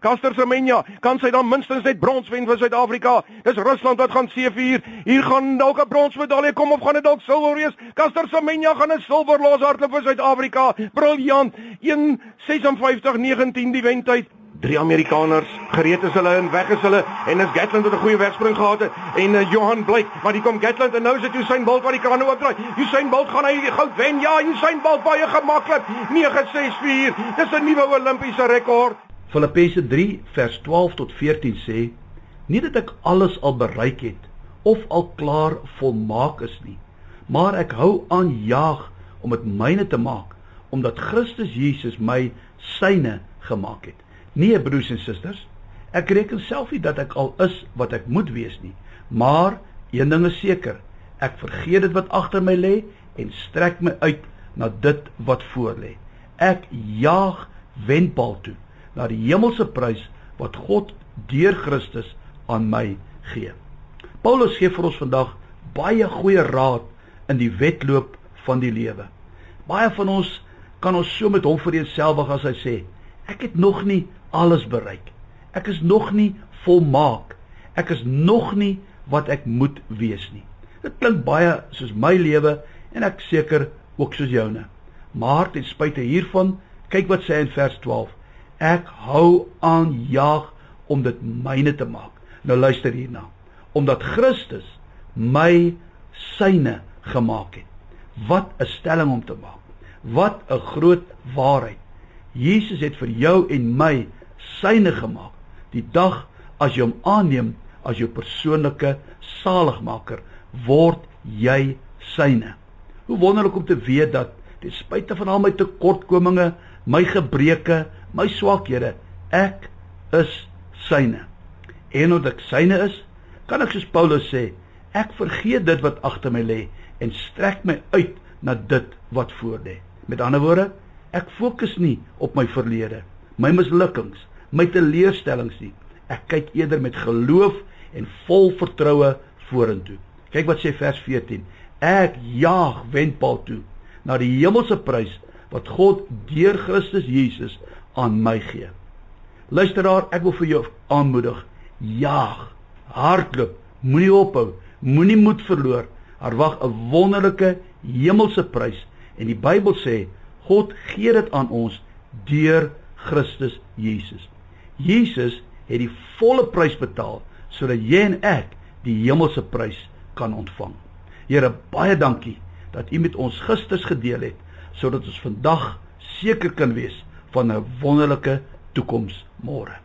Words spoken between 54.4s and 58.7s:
na dit wat voor lê. Ek jaag wenpaal toe